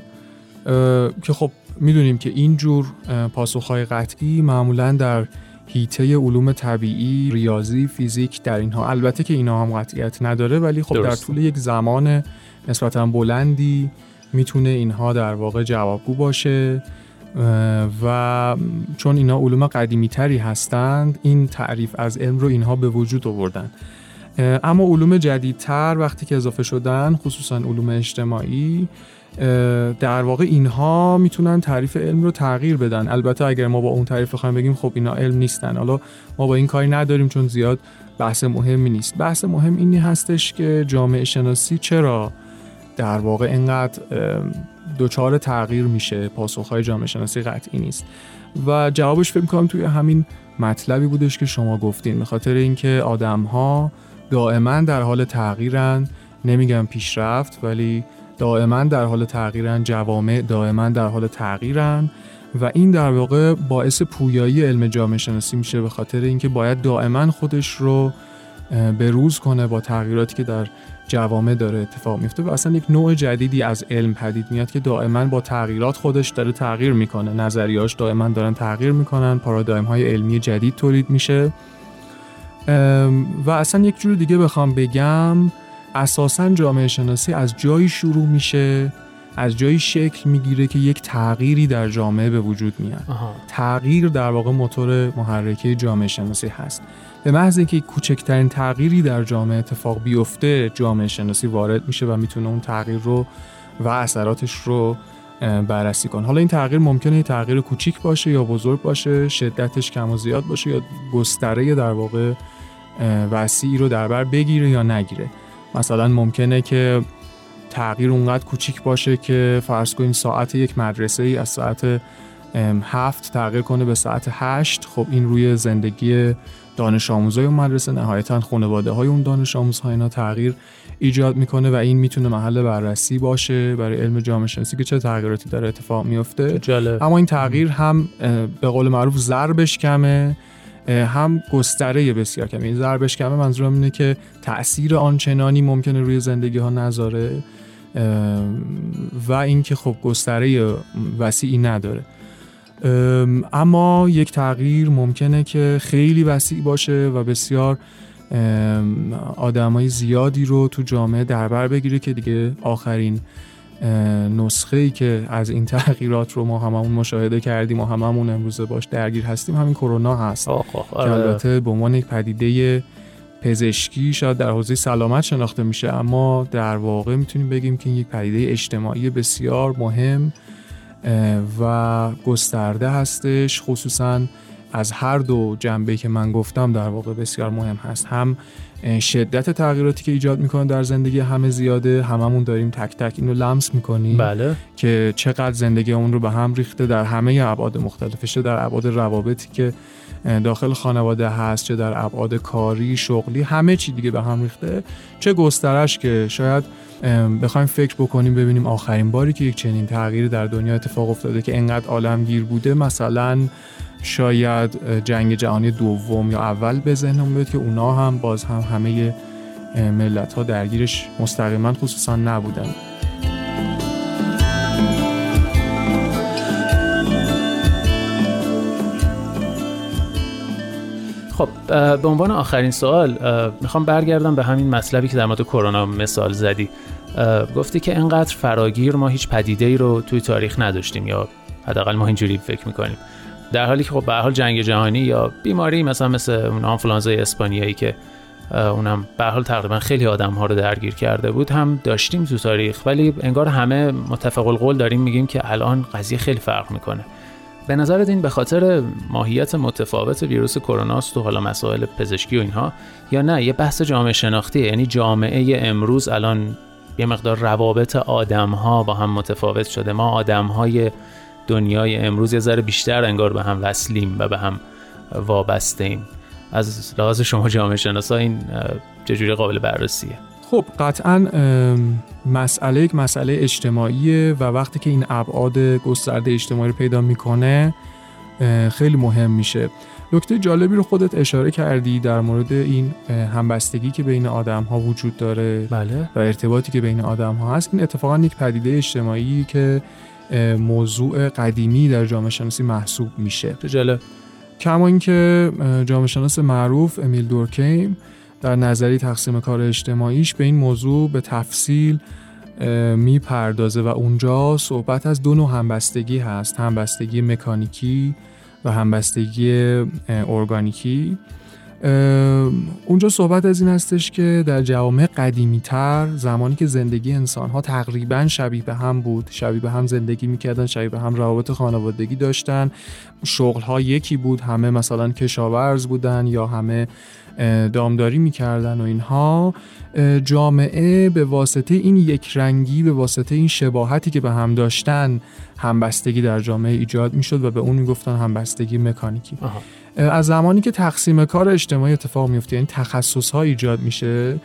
[1.22, 2.86] که خب می‌دونیم که این جور
[3.34, 5.28] پاسخهای قطعی معمولا در
[5.68, 8.90] هیته علوم طبیعی ریاضی فیزیک در اینها.
[8.90, 12.24] البته که اینها هم قطعیت نداره ولی خب در طول یک زمان
[12.68, 13.92] نسبتا بلندی
[14.34, 16.84] می‌تونه اینها در واقع جوابگو باشه.
[18.04, 18.56] و
[18.98, 23.72] چون اینها علوم قدیمی تری هستند این تعریف از علم رو اینها به وجود آوردن.
[24.40, 28.88] اما علوم جدیدتر وقتی که اضافه شدن خصوصا علوم اجتماعی
[30.00, 33.08] در واقع اینها می‌تونن تعریف علم رو تغییر بدن.
[33.08, 35.78] البته اگر ما با اون تعریف بخوایم بگیم خب اینا علم نیستن.
[35.78, 36.00] حالا
[36.38, 37.80] ما با این کاری نداریم چون زیاد
[38.18, 39.18] بحث مهمی نیست.
[39.18, 42.32] بحث مهم اینی هستش که جامعه شناسی چرا
[42.98, 44.02] در واقع اینقدر
[45.00, 48.06] دچار تغییر میشه پاسخهای جامعه شناسی قطعی نیست.
[48.68, 50.26] و جوابش فکر کنم توی همین
[50.60, 53.92] مطلبی بودش که شما گفتین به خاطر اینکه آدم ها
[54.30, 56.08] دائما در حال تغییرن
[56.46, 58.04] نمیگم پیشرفت ولی
[58.38, 62.10] دائما در حال تغییرن جوامع دائما در حال تغییرن
[62.62, 67.32] و این در واقع باعث پویایی علم جامعه شناسی میشه به خاطر اینکه باید دائما
[67.32, 68.12] خودش رو
[68.98, 70.68] به روز کنه با تغییراتی که در
[71.08, 75.26] جوامع داره اتفاق میفته و اصلا یک نوع جدیدی از علم پدید میاد که دائما
[75.26, 77.34] با تغییرات خودش داره تغییر می‌کنه.
[77.34, 81.54] نظریاش دائما دارن تغییر می‌کنن پارادایم های علمی جدید تولید میشه.
[83.46, 85.38] و اصلا یک جور دیگه بخوام بگم
[85.96, 88.94] اساسا جامعه شناسی از جایی شروع میشه
[89.38, 93.04] از جایی شکل می‌گیره که یک تغییری در جامعه به وجود میاد.
[93.48, 96.82] تغییر در واقع موتور محرکه جامعه شناسی هست.
[97.24, 102.48] به محض اینکه کوچکترین تغییری در جامعه اتفاق بیفته جامعه شناسی وارد میشه و می‌تونه
[102.48, 103.26] اون تغییر رو
[103.80, 104.98] و اثراتش رو
[105.68, 110.18] بررسی کن حالا این تغییر ممکنه تغییر کوچیک باشه یا بزرگ باشه شدتش کم و
[110.18, 110.82] زیاد باشه یا
[111.14, 112.34] گستره در واقع
[113.32, 115.30] وسیعی رو در بر بگیره یا نگیره.
[115.76, 117.02] مثلا ممکنه که
[117.78, 122.02] تغییر اونقدر کوچیک باشه که فرض کنید ساعت یک مدرسه ای از ساعت
[122.82, 124.86] هفت تغییر کنه به ساعت هشت.
[124.86, 126.34] خب این روی زندگی
[126.78, 130.56] دانش آموزای اون مدرسه نهایتا خانواده های اون دانش آموزها اینا تغییر
[131.00, 135.50] ایجاد می‌کنه و این می‌تونه محل بررسی باشه برای علم جامعه شناسی که چه تغییراتی
[135.50, 137.04] داره اتفاق میفته جالب.
[137.04, 138.10] اما این تغییر هم
[138.62, 140.38] به قول معروف ضربش کمه
[140.88, 142.64] هم گستره بسیار کمه.
[142.64, 147.44] این ضربش کمه منظورم اینه که تاثیر آنچنانی ممکنه روی زندگی ها نذاره.
[149.28, 150.74] و اینکه خب گستره
[151.20, 152.02] وسیعی نداره
[153.54, 157.78] اما یک تغییر ممکنه که خیلی وسیع باشه و بسیار
[159.36, 163.20] آدمای زیادی رو تو جامعه دربر بگیره که دیگه آخرین
[164.38, 168.86] نسخه ای که از این تغییرات رو ما هممون مشاهده کردیم و هممون امروزه باش
[168.86, 170.52] درگیر هستیم همین کرونا هست که
[170.92, 171.12] آره.
[171.12, 172.84] البته به عنوان یک پدیده
[173.42, 178.08] پزشکی شاید در حوزه سلامت شناخته میشه اما در واقع می‌تونیم بگیم که این یک
[178.08, 180.34] پدیده اجتماعی بسیار مهم
[181.60, 184.22] و گسترده هستش خصوصا
[184.74, 188.06] از هر دو جنبه که من گفتم در واقع بسیار مهم هست.
[188.06, 188.38] هم
[189.00, 192.04] شدت تغییراتی که ایجاد می‌کنه در زندگی همه زیاده.
[192.04, 194.56] هممون داریم تک تک اینو لمس می‌کنیم بله.
[194.76, 198.88] که چقدر زندگی اون رو به هم ریخته در همه ابعاد مختلفش چه در ابعاد
[198.88, 199.74] روابطی که
[200.44, 204.84] داخل خانواده هست چه در ابعاد کاری شغلی همه چی دیگه به هم ریخته.
[205.20, 206.64] چه گسترش که شاید
[207.42, 211.58] بخوایم فکر بکنیم ببینیم آخرین باری که یک چنین تغییری در دنیا اتفاق افتاده که
[211.58, 212.74] انقدر عالمگیر بوده.
[212.74, 213.40] مثلا
[214.02, 219.14] شاید جنگ جهانی دوم یا اول به ذهنم بیاد که اونا هم باز هم همه
[219.76, 222.76] ملت ها درگیرش مستقیما خصوصا نبودن.
[231.38, 231.50] خب
[232.02, 233.18] به عنوان آخرین سوال
[233.62, 236.70] می‌خوام برگردم به همین مطلبی که در مورد کرونا مثال زدی.
[237.56, 241.28] گفتی که انقدر فراگیر ما هیچ پدیده ای رو توی تاریخ نداشتیم یا
[241.68, 242.98] حداقل ما اینجوری فکر می‌کنیم.
[243.52, 247.74] در حالی که خب به حال جنگ جهانی یا بیماری مثلا مثل اون آنفولانزای اسپانیایی
[247.74, 247.96] که
[248.52, 252.82] اونم به حال تقریبا خیلی آدم ها رو درگیر کرده بود هم داشتیم تو تاریخ.
[252.86, 257.06] ولی انگار همه متفق القول داریم میگیم که الان قضیه خیلی فرق می‌کنه.
[257.68, 262.42] به نظرت این به خاطر ماهیت متفاوت ویروس کرونا است و حالا مسائل پزشکی و
[262.42, 262.74] اینها
[263.12, 266.58] یا نه؟ یه بحث جامعه شناختی یعنی جامعه امروز الان
[266.98, 269.94] یه مقدار روابط آدم ها با هم متفاوت شده.
[269.94, 270.92] ما آدم های
[271.48, 274.60] دنیای امروز یه ذره بیشتر انگار به هم وصلیم و به هم
[275.16, 276.06] وابسته ایم
[276.52, 278.40] از لحاظ شما جامعه شناسا این
[279.06, 280.18] چجوری قابل بررسیه؟
[280.52, 281.28] خب قطعا
[282.26, 287.74] مسئله یک مسئله اجتماعیه و وقتی که این ابعاد گسترده اجتماعی رو پیدا می‌کنه
[288.72, 289.70] خیلی مهم میشه.
[290.14, 295.18] نکته جالبی رو خودت اشاره کردی در مورد این همبستگی که بین آدم ها وجود
[295.18, 296.10] داره بله.
[296.16, 297.70] و ارتباطی که بین آدم ها هست.
[297.74, 299.82] این اتفاقا یک پدیده اجتماعی که
[300.60, 303.58] موضوع قدیمی در جامعه شناسی محسوب میشه.
[303.68, 304.00] جالب.
[304.60, 305.52] کما اینکه
[305.86, 307.98] جامعه شناس معروف امیل دورکیم
[308.42, 312.00] در نظری تقسیم کار اجتماعیش به این موضوع به تفصیل
[312.96, 318.16] می‌پردازه و اونجا صحبت از دو نوع همبستگی هست همبستگی مکانیکی
[318.66, 319.52] و همبستگی
[320.10, 321.18] ارگانیکی.
[322.86, 327.62] اونجا صحبت از این هستش که در جوامع قدیمی تر زمانی که زندگی انسان ها
[327.62, 332.16] تقریبا شبیه به هم بود شبیه به هم زندگی می‌کردن شبیه به هم روابط خانوادگی
[332.16, 332.72] داشتن.
[333.24, 336.88] شغل ها یکی بود همه مثلا کشاورز بودن یا همه
[337.74, 339.54] دامداری می‌کردن و اینها.
[340.24, 345.22] جامعه به واسطه این یک رنگی به واسطه این شباهتی که به هم داشتن
[345.58, 349.38] همبستگی در جامعه ایجاد می‌شد و به اون می‌گفتن همبستگی مکانیکی.
[349.98, 354.40] از زمانی که تقسیم کار اجتماعی اتفاق میفته یعنی تخصص ها ایجاد میشه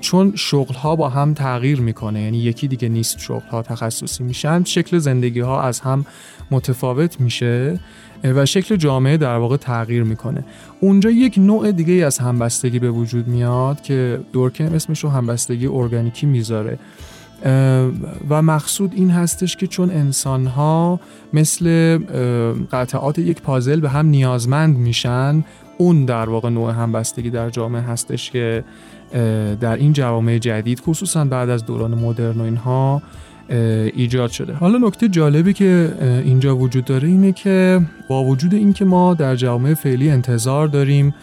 [0.00, 4.64] چون شغل ها با هم تغییر می‌کنه یعنی یکی دیگه نیست شغل ها تخصصی میشن
[4.64, 6.06] شکل زندگی ها از هم
[6.50, 7.80] متفاوت میشه
[8.24, 10.44] و شکل جامعه در واقع تغییر می‌کنه.
[10.80, 16.26] اونجا یک نوع دیگه از همبستگی به وجود میاد که دورکم اسمش رو همبستگی ارگانیکی
[16.26, 16.78] می‌ذاره.
[18.28, 21.00] و مقصود این هستش که چون انسان ها
[21.32, 21.98] مثل
[22.72, 25.44] قطعات یک پازل به هم نیازمند میشن
[25.78, 28.64] اون در واقع نوع همبستگی در جامعه هستش که
[29.60, 33.02] در این جوامع جدید خصوصا بعد از دوران مدرن و اینها
[33.94, 34.52] ایجاد شده.
[34.52, 35.94] حالا نکته جالبی که
[36.24, 41.14] اینجا وجود داره اینه که با وجود اینکه ما در جامعه فعلی انتظار داریم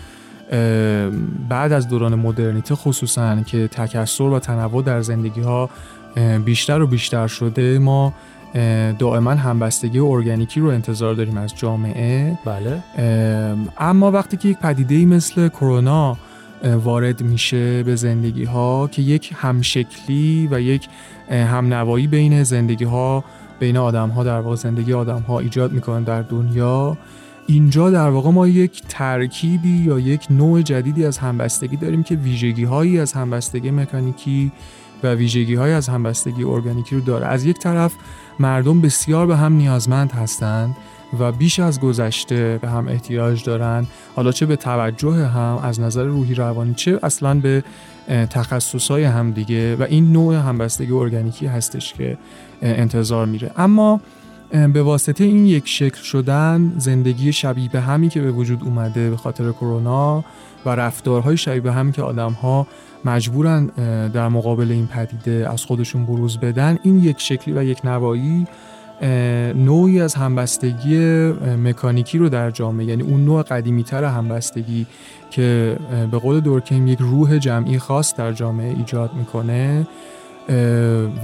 [1.49, 5.69] بعد از دوران مدرنیته خصوصا که تکسر و تنوع در زندگی ها
[6.45, 8.13] بیشتر و بیشتر شده ما
[8.99, 12.37] دائما همبستگی ارگانیکی رو انتظار داریم از جامعه.
[12.45, 12.83] بله.
[13.77, 16.17] اما وقتی که یک پدیده مثل کرونا
[16.63, 20.87] وارد میشه به زندگی ها که یک همشکلی و یک
[21.29, 23.23] همنوایی بین زندگی ها
[23.59, 26.97] بین آدم ها در واقع زندگی آدم ها ایجاد می‌کنن در دنیا
[27.47, 32.63] اینجا در واقع ما یک ترکیبی یا یک نوع جدیدی از همبستگی داریم که ویژگی
[32.63, 34.51] هایی از همبستگی مکانیکی
[35.03, 37.25] و ویژگی های از همبستگی ارگانیکی رو داره.
[37.25, 37.93] از یک طرف
[38.39, 40.75] مردم بسیار به هم نیازمند هستند
[41.19, 46.03] و بیش از گذشته به هم احتیاج دارن حالا چه به توجه هم از نظر
[46.03, 47.63] روحی روانی چه اصلا به
[48.29, 52.17] تخصصهای هم دیگه و این نوع همبستگی ارگانیکی هستش که
[52.61, 53.51] انتظار میره.
[53.57, 54.01] اما
[54.51, 59.17] به واسطه این یک شکل شدن زندگی شبیه به همی که به وجود اومده به
[59.17, 60.23] خاطر کرونا
[60.65, 62.67] و رفتارهای شبیه به همی که آدم ها
[63.05, 63.65] مجبورن
[64.07, 68.47] در مقابل این پدیده از خودشون بروز بدن این یک شکلی و یک نوایی
[69.55, 70.97] نوعی از همبستگی
[71.63, 72.85] مکانیکی رو در جامعه.
[72.85, 74.85] یعنی اون نوع قدیمیتر همبستگی
[75.31, 75.77] که
[76.11, 79.87] به قول دورکیم یک روح جمعی خاص در جامعه ایجاد می‌کنه.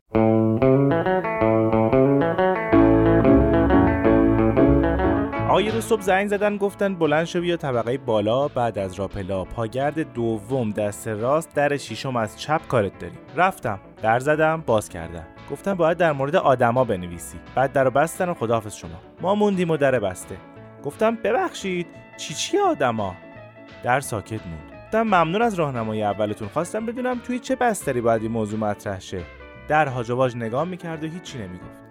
[5.58, 8.48] آقا یه روز صبح زنگ زدن گفتن بلند شو بیا طبقه بالا.
[8.48, 13.18] بعد از راه‌پله‌ها پاگرد دوم دست راست در شیشم از چپ کارت داریم.
[13.36, 15.24] رفتم در زدم باز کردم.
[15.52, 17.38] گفتم باید در مورد آدما بنویسی.
[17.56, 19.02] بعد در بستن و خداحافظ شما.
[19.22, 20.38] ما موندیم و در بسته.
[20.84, 23.16] گفتم ببخشید چی چی آدما؟
[23.84, 24.72] در ساکت موند.
[24.86, 26.48] گفتم ممنون از راهنمایی اولتون.
[26.48, 29.22] خواستم بدونم توی چه بستری باید این موضوع مطرح شه.
[29.68, 31.87] در هاجواج نگاه می‌کرد و هیچی نمی‌گفت.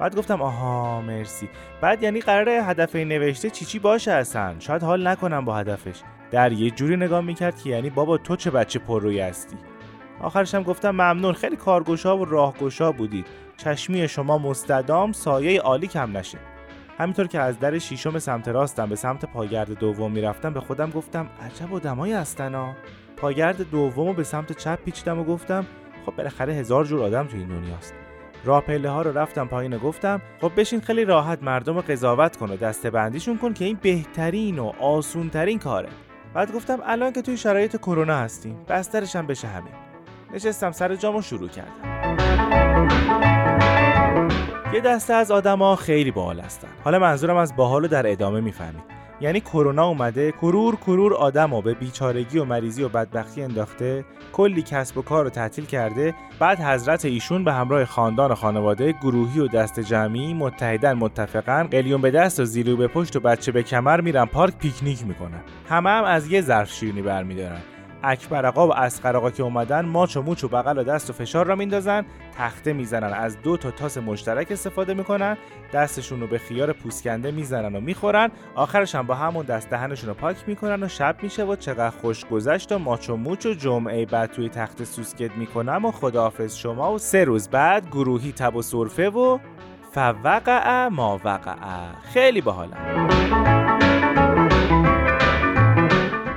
[0.00, 1.48] بعد گفتم آها مرسی.
[1.80, 6.00] بعد یعنی قرار هدف نوشته چی چی باشه اصلا؟ شاید حال نکنم با هدفش.
[6.30, 9.56] در یه جوری نگاه می‌کرد که یعنی بابا تو چه بچه پررویی هستی؟
[10.20, 11.32] آخرش هم گفتم ممنون.
[11.32, 13.26] خیلی کارگوشا و راهگشا بودید.
[13.56, 16.38] چشمی شما مستدام سایه عالی کم نشه.
[16.98, 21.28] همینطور که از در شیشم سمت راستم به سمت پاگرد دوم می‌رفتم به خودم گفتم
[21.42, 22.72] عجب آدمایی هستن ها.
[23.16, 25.66] پاگرد دوم به سمت چپ پیچیدم و گفتم
[26.06, 27.94] خب بالاخره هزار جور آدم تو این دنیاست.
[28.44, 32.36] راه پله ها رو رفتم پایین و گفتم خب بشین خیلی راحت مردم رو قضاوت
[32.36, 35.88] کن و دسته بندیشون کن که این بهترین و آسونترین کاره.
[36.34, 39.72] بعد گفتم الان که توی شرایط کرونا هستیم بسترش هم بشه همین
[40.34, 42.16] نشستم سر جام و شروع کردم.
[44.74, 46.68] یه دسته از آدما خیلی باحال هستن.
[46.84, 48.99] حالا منظورم از باحال رو در ادامه می‌فهمید.
[49.20, 54.62] یعنی کرونا اومده کرور کرور آدم و به بیچارگی و مریضی و بدبختی انداخته کلی
[54.62, 59.40] کسب و کار رو تعطیل کرده بعد حضرت ایشون به همراه خاندان و خانواده گروهی
[59.40, 63.62] و دست جمعی متحدن متفقن قلیون به دست و زیرو به پشت و بچه به
[63.62, 65.40] کمر میرن پارک پیکنیک می‌کنن.
[65.68, 67.60] همه هم از یه ظرف شیرینی برمیدارن.
[68.02, 71.12] اکبر آقا و اسقر آقا که اومدن ماچ و موچ و بغل و دست و
[71.12, 72.04] فشار را میندازن
[72.40, 73.12] تخته می‌زنن.
[73.12, 75.36] از دو تا تاس مشترک استفاده می‌کنن.
[75.72, 78.30] دستشون رو به خیار پوسکنده می‌زنن و می‌خورن.
[78.54, 82.24] آخرش هم با همون دست دهنشون رو پاک می‌کنن و شب میشه و چقدر خوش
[82.24, 86.92] گذشت و ماچ و موچ و جمعه بعد توی تخت سوسکت می‌کنم و خداحافظ شما
[86.92, 89.38] و سه روز بعد گروهی تب و سرفه و
[89.92, 91.54] فوقع ما وقع
[92.12, 93.59] خیلی باحالم.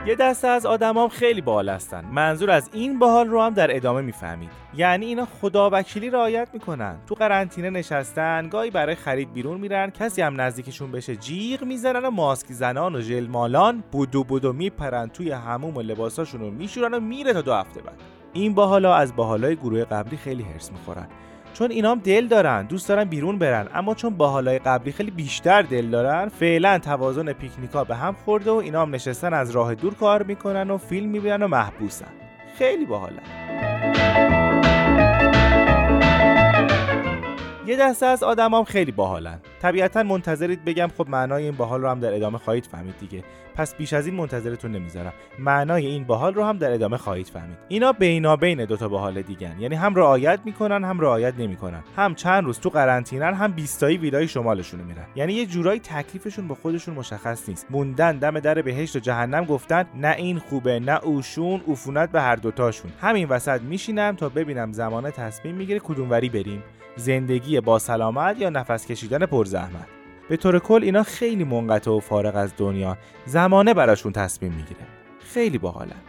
[0.05, 2.05] یه دسته از آدمام خیلی باحال هستن.
[2.05, 4.49] منظور از این باحال رو هم در ادامه می‌فهمید.
[4.75, 6.95] یعنی اینا خدا وکیلی رعایت می‌کنن.
[7.07, 12.09] تو قرنطینه نشستن گاهی برای خرید بیرون میرن کسی هم نزدیکشون بشه جیغ می‌زنن و
[12.09, 16.99] ماسک زنان و ژل مالان بودو بودو میپرن توی هموم و لباساشون رو میشورن و
[16.99, 17.99] میره تا دو هفته بعد.
[18.33, 21.07] این باحالا از باحالای گروه قبلی خیلی هرس می‌خورن.
[21.53, 23.67] چون اینام دل دارن دوست دارن بیرون برن.
[23.73, 28.51] اما چون با حالای قبلی خیلی بیشتر دل دارن فعلا توازن پیکنیکا به هم خورده
[28.51, 32.11] و اینا هم نشستن از راه دور کار می‌کنن و فیلم می‌بینن و محبوسن.
[32.57, 34.02] خیلی باحالن
[37.67, 39.39] یه دسته از آدمام خیلی باحالن.
[39.61, 43.23] طبیعتا منتظرید بگم خب معنای این باحال رو هم در ادامه خواهید فهمید دیگه.
[43.55, 45.13] پس بیش از این منتظرتون نمی‌ذارم.
[45.39, 47.57] معنای این باحال رو هم در ادامه خواهید فهمید.
[47.67, 49.55] اینا بینابین دوتا باحال دیگن.
[49.59, 51.83] یعنی هم رعایت می‌کنن هم رعایت نمی‌کنن.
[51.95, 55.05] هم چند روز تو قرنطینن هم بیستایی ویلای شمالشون میرن.
[55.15, 57.67] یعنی یه جورایی تکلیفشون با خودشون مشخص نیست.
[57.69, 62.35] موندن دم در بهشت و جهنم گفتن نه این خوبه نه اوشون عفونت به هر
[62.35, 66.63] دوتاشون همین وسط میشینم تا ببینم زمانه تصمیم می‌گیره کدوموری بریم.
[66.95, 69.87] زندگی با سلامت یا نفس کشیدن پرزحمت.
[70.29, 74.81] به طور کل اینا خیلی منقطع و فارغ از دنیا زمانه براشون تصمیم می‌گیره.
[75.19, 76.01] خیلی باحالن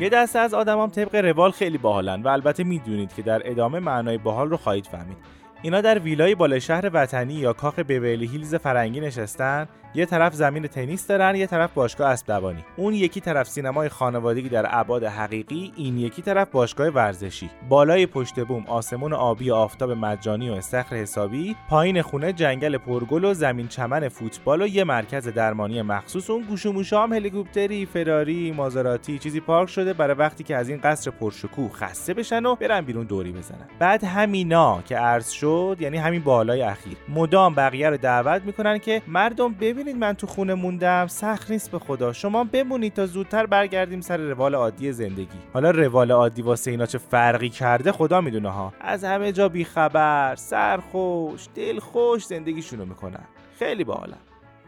[0.00, 4.18] یه دسته از آدمام طبق روال خیلی باحالن و البته می‌دونید که در ادامه معنای
[4.18, 5.16] باحال رو خواهید فهمید.
[5.62, 10.66] اینا در ویلای بالا شهر وطنی یا کاخ بیولی هیلز فرنگی نشستن یه طرف زمین
[10.66, 15.98] تنیس دارن یه طرف باشگاه اسبدوانی اون یکی طرف سینمای خانوادگی در ابعاد حقیقی این
[15.98, 17.50] یکی طرف باشگاه ورزشی.
[17.68, 23.34] بالای پشت بوم آسمون آبی آفتاب مجانی و استخر حسابی پایین خونه جنگل پرگل و
[23.34, 26.30] زمین چمن فوتبال و یه مرکز درمانی مخصوص.
[26.30, 30.80] اون گوش و هم هلیکوپتری فراری مازراتی چیزی پارک شده برای وقتی که از این
[30.84, 33.68] قصر پرشکوه خسته بشن و برن بیرون دوری بزنن.
[33.78, 36.96] بعد همینا که عرض شد یعنی همین بالای اخیر.
[37.08, 41.70] مدام بقیه رو دعوت می‌کنن که مردم ببین ببینید من تو خونه موندم سخت نیست
[41.70, 42.12] به خدا.
[42.12, 45.38] شما بمونید تا زودتر برگردیم سر روال عادی زندگی.
[45.52, 48.72] حالا روال عادی واسه اینا چه فرقی کرده خدا می‌دونه ها.
[48.80, 53.24] از همه جا بیخبر سرخوش دلخوش زندگیشونو می‌کنن.
[53.58, 54.18] خیلی باحالن.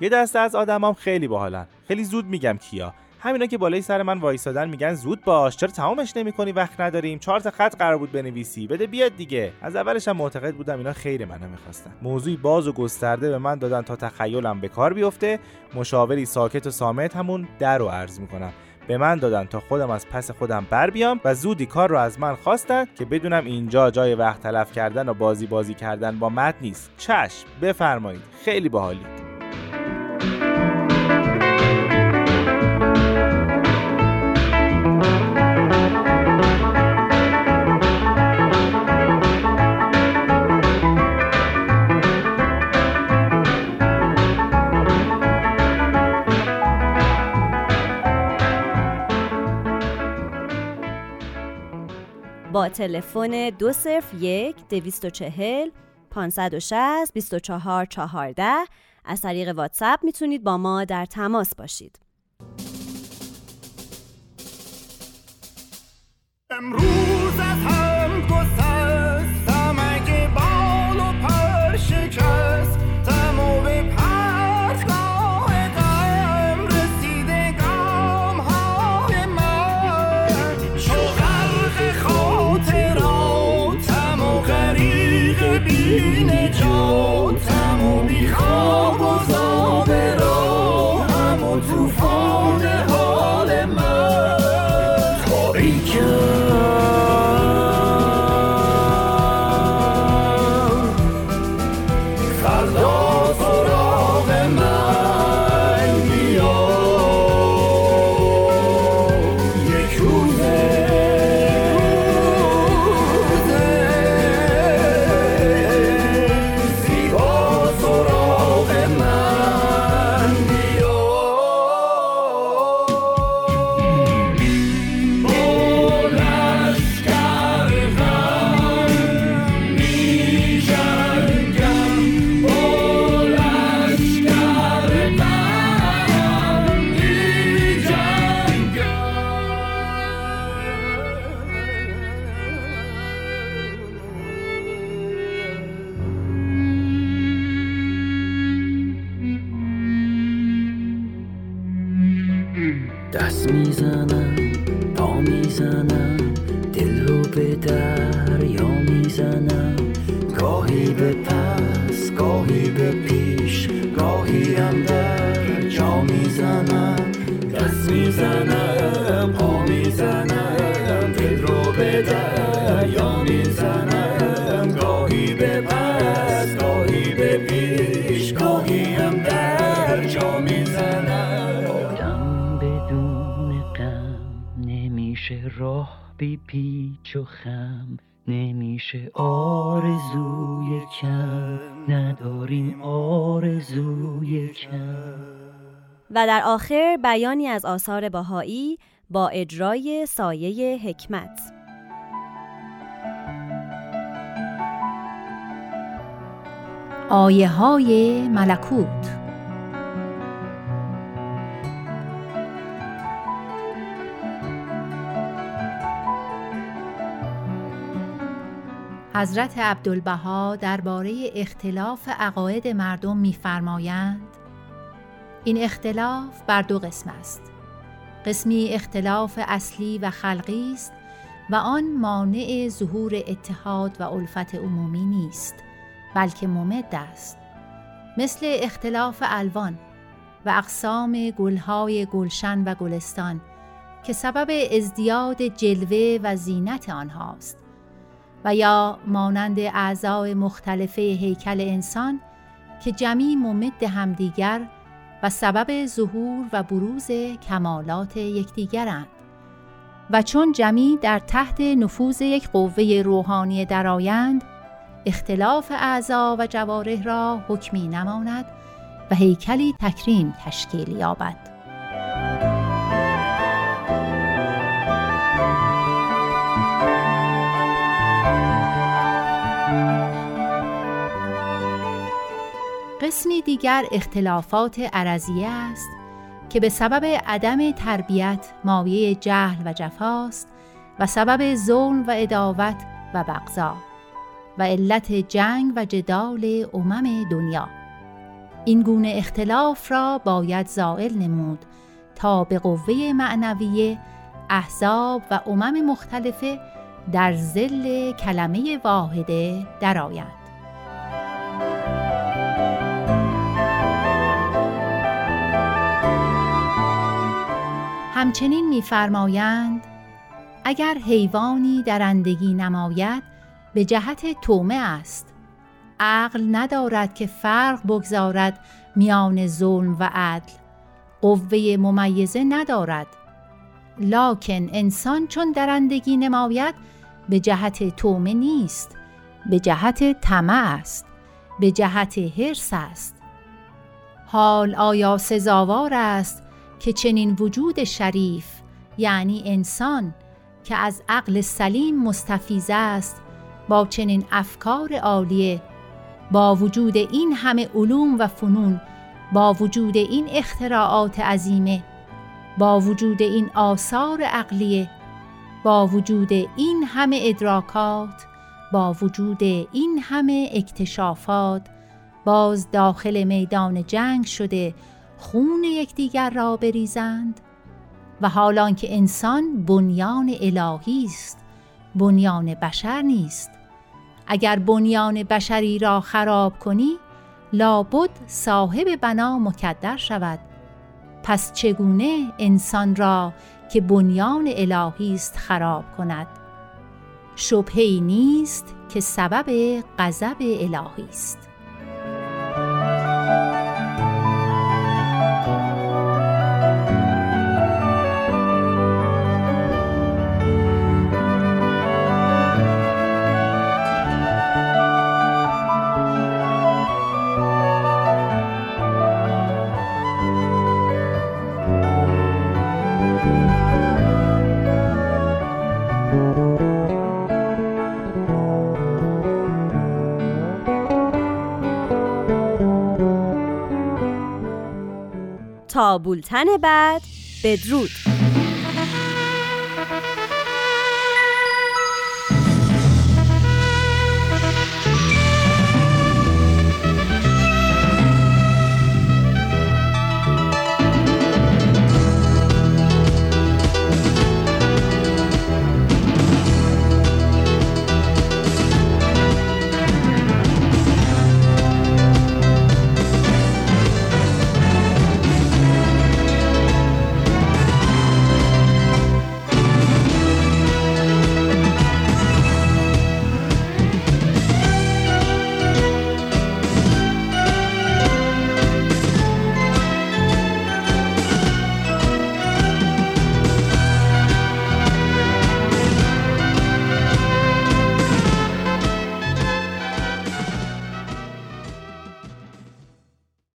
[0.00, 1.66] یه دسته از آدمام خیلی باحالن.
[1.88, 2.94] خیلی زود میگم کیا.
[3.20, 7.18] همینا که بالای سر من وایسادن میگن زود باش چرا تمامش نمی‌کنی؟ وقت نداریم.
[7.18, 8.66] چهار تا خط قرار بود بنویسی.
[8.66, 9.52] بده بیاد دیگه.
[9.62, 11.90] از اولش هم معتقد بودم اینا خیر منو می‌خواستن.
[12.02, 15.38] موضوعی باز و گسترده به من دادن تا تخیلم به کار بیفته.
[15.74, 18.52] مشاوری ساکت و سامت همون در رو عرض می‌کنم.
[18.86, 22.20] به من دادن تا خودم از پس خودم بر بیام و زودی کار رو از
[22.20, 26.54] من خواستن که بدونم اینجا جای وقت تلف کردن و بازی بازی کردن با مد
[26.60, 26.90] نیست.
[26.98, 28.22] چشم بفرمایید.
[28.44, 29.26] خیلی باحالید.
[52.56, 55.70] با تلفن دو صرف یک دویست و چهل
[56.10, 58.44] 560 24 14
[59.04, 61.98] از طریق واتساپ می‌تونید با ما در تماس باشید.
[66.50, 69.55] امروز از هم گسستم
[85.96, 87.25] 与你同
[157.36, 159.76] به دریا می‌زنم.
[160.38, 163.68] گاهی به پس گاهی به پیش
[163.98, 166.96] گاهی هم در جا می‌زنم.
[167.54, 174.72] دست می‌زنم پا می‌زنم دل رو به دریا می‌زنم.
[174.80, 181.64] گاهی به پس گاهی به پیش گاهی هم در جا می‌زنم.
[182.60, 184.16] بدون غم
[184.66, 187.96] نمیشه راه بی پیچ و خم
[188.28, 191.58] نمیشه آرزوی کم.
[191.88, 195.14] نداریم آرزوی کم.
[196.10, 198.78] و در آخر بیانی از آثار بهایی
[199.10, 201.52] با اجرای سایه حکمت.
[207.10, 209.25] آیه های ملکوت
[219.16, 224.28] حضرت عبدالبها درباره اختلاف عقاید مردم می‌فرمایند
[225.44, 227.42] این اختلاف بر دو قسم است.
[228.26, 230.92] قسمی اختلاف اصلی و خلقی است
[231.50, 235.54] و آن مانع ظهور اتحاد و الفت عمومی نیست
[236.14, 237.38] بلکه ممد است.
[238.18, 239.78] مثل اختلاف الوان
[240.46, 243.40] و اقسام گلهای گلشن و گلستان
[244.04, 247.65] که سبب ازدیاد جلوه و زینت آنهاست.
[248.46, 252.20] و یا مانند اعضای مختلف هیکل انسان
[252.84, 254.60] که جمعی ممد همدیگر
[255.22, 257.10] و سبب ظهور و بروز
[257.48, 259.06] کمالات یکدیگرند.
[260.10, 264.44] و چون جمعی در تحت نفوذ یک قوه روحانی درآیند
[265.06, 268.44] اختلاف اعضا و جوارح را حکمی نماند
[269.10, 271.55] و هیکلی تکریم تشکیل یابد.
[283.06, 285.88] قسمی دیگر اختلافات عرضیه است
[286.50, 290.48] که به سبب عدم تربیت مایه جهل و جفاست
[290.98, 292.76] و سبب ظلم و اداوت
[293.14, 293.74] و بغضا
[294.58, 297.68] و علت جنگ و جدال امم دنیا.
[298.64, 301.64] این گونه اختلاف را باید زائل نمود
[302.14, 303.98] تا به قوه معنویه
[304.50, 306.60] احزاب و امم مختلفه
[307.12, 310.35] در زل کلمه واحده درآیند.
[318.16, 319.82] همچنین می‌فرمایند
[320.64, 323.22] اگر حیوانی درندگی نماید
[323.74, 325.34] به جهت تومه است.
[326.00, 328.58] عقل ندارد که فرق بگذارد
[328.96, 330.52] میان ظلم و عدل.
[331.20, 333.06] قوه ممیزه ندارد.
[333.98, 336.74] لکن انسان چون درندگی نماید
[337.28, 338.96] به جهت تومه نیست
[339.50, 341.06] به جهت طمع است
[341.60, 343.16] به جهت حرص است.
[344.26, 346.45] حال آیا سزاوار است
[346.80, 348.46] که چنین وجود شریف
[348.98, 350.14] یعنی انسان
[350.64, 353.22] که از عقل سلیم مستفیز است
[353.68, 355.62] با چنین افکار عالیه
[356.30, 358.80] با وجود این همه علوم و فنون
[359.32, 361.84] با وجود این اختراعات عظیمه
[362.58, 364.90] با وجود این آثار عقلیه
[365.64, 368.26] با وجود این همه ادراکات
[368.72, 371.66] با وجود این همه اکتشافات
[372.24, 374.74] باز داخل میدان جنگ شده
[375.18, 377.40] خون یکدیگر را بریزند
[378.20, 381.38] و حالان که انسان بنیان الهی است
[381.94, 383.50] بنیان بشر نیست.
[384.26, 386.92] اگر بنیان بشری را خراب کنی
[387.52, 390.38] لابد صاحب بنا مکدر شود.
[391.22, 393.32] پس چگونه انسان را
[393.72, 396.26] که بنیان الهی است خراب کند؟
[397.36, 401.45] شبهی نیست که سبب غضب الهی است.
[435.76, 437.02] تا بولتن بعد.
[437.44, 438.15] بدرود.